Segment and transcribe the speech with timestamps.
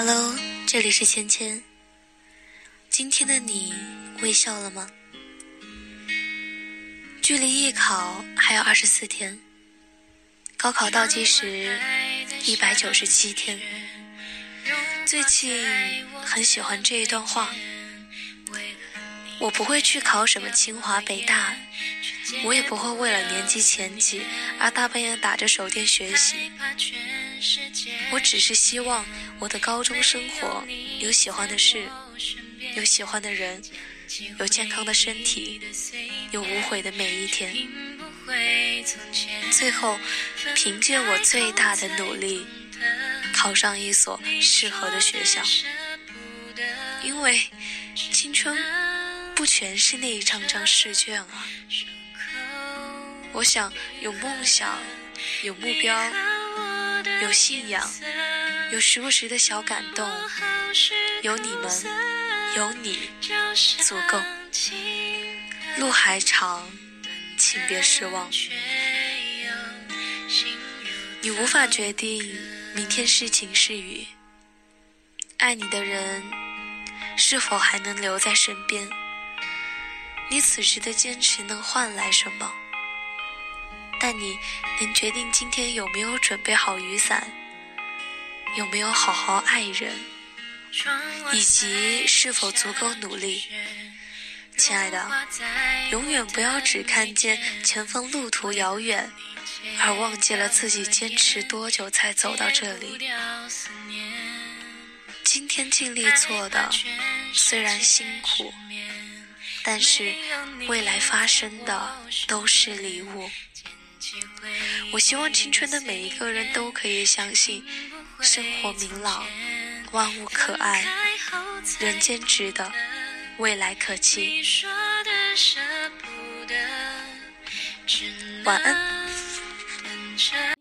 [0.00, 0.32] Hello，
[0.64, 1.60] 这里是芊芊。
[2.88, 3.74] 今天的你
[4.22, 4.88] 微笑了吗？
[7.20, 9.36] 距离艺考还有二十四天，
[10.56, 11.76] 高考倒计时
[12.44, 13.60] 一百九十七天。
[15.04, 17.52] 最近很喜欢这一段话：
[19.40, 21.54] 我不会去考什么清华北大。
[22.44, 24.20] 我也不会为了年级前几
[24.58, 26.50] 而大半夜打着手电学习。
[28.12, 29.04] 我只是希望
[29.38, 30.62] 我的高中生活
[30.98, 31.88] 有喜欢的事，
[32.76, 33.62] 有喜欢的人，
[34.38, 35.60] 有健康的身体，
[36.32, 37.54] 有无悔的每一天。
[39.50, 39.98] 最后，
[40.54, 42.46] 凭借我最大的努力，
[43.32, 45.40] 考上一所适合的学校。
[47.02, 47.40] 因为
[47.94, 48.54] 青春
[49.38, 51.46] 不全是那一张张试卷啊。
[53.30, 54.76] 我想有梦想，
[55.44, 55.96] 有目标，
[57.22, 57.88] 有信仰，
[58.72, 60.10] 有时不时的小感动，
[61.22, 61.70] 有你们，
[62.56, 62.98] 有你，
[63.84, 64.20] 足够。
[65.76, 66.68] 路还长，
[67.38, 68.28] 请别失望。
[71.20, 72.36] 你无法决定
[72.74, 74.04] 明天是晴是雨，
[75.36, 76.24] 爱你的人
[77.16, 78.84] 是否还能留在身边？
[80.30, 82.52] 你此时的坚持能换来什么？
[84.00, 84.38] 但你
[84.80, 87.26] 能决定今天有没有准备好雨伞，
[88.56, 89.92] 有没有好好爱人，
[91.32, 93.44] 以及是否足够努力？
[94.56, 95.08] 亲爱的，
[95.90, 99.10] 永远不要只看见前方路途遥远，
[99.80, 102.98] 而忘记了自己坚持多久才走到这里。
[105.24, 106.70] 今天尽力做的，
[107.32, 108.52] 虽然辛苦，
[109.70, 110.14] 但是
[110.66, 111.94] 未来发生的
[112.26, 113.30] 都是礼物。
[114.92, 117.62] 我希望青春的每一个人都可以相信，
[118.22, 119.26] 生活明朗，
[119.92, 120.86] 万物可爱，
[121.80, 122.72] 人间值得，
[123.36, 124.42] 未来可期。
[128.44, 130.57] 晚安。